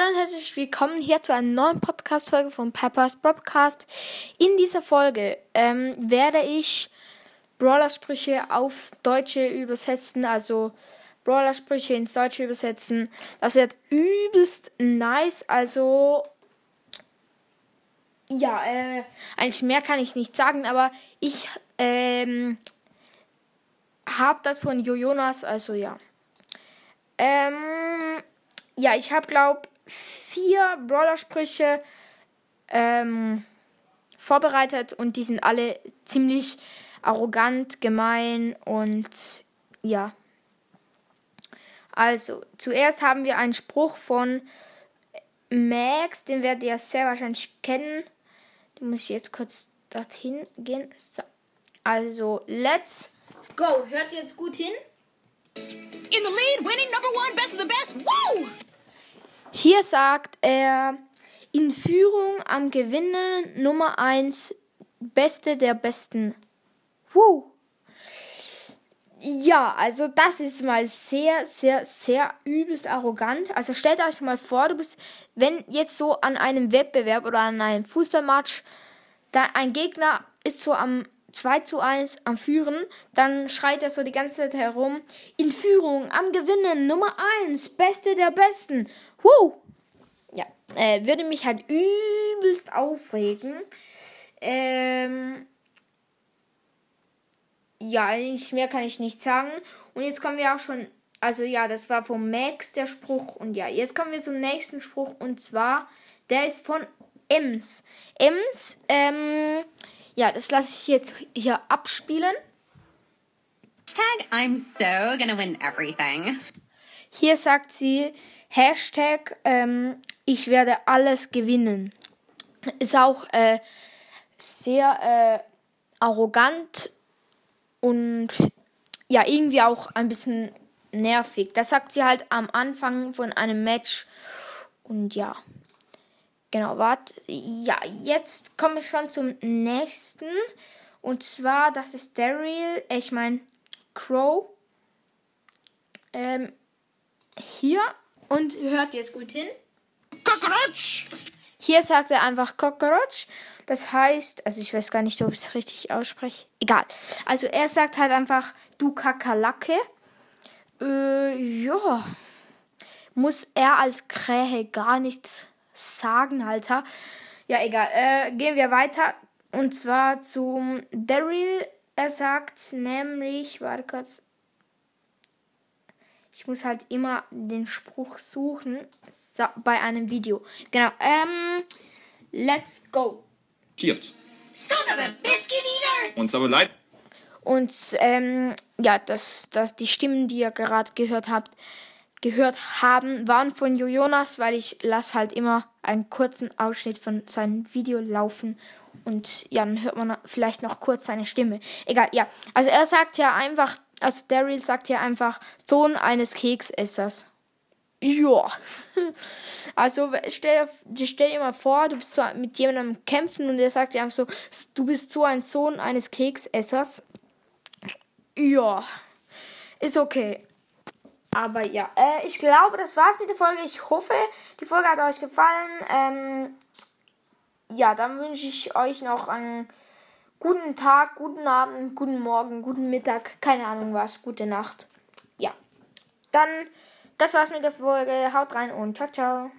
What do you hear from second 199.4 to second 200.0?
ja, dann hört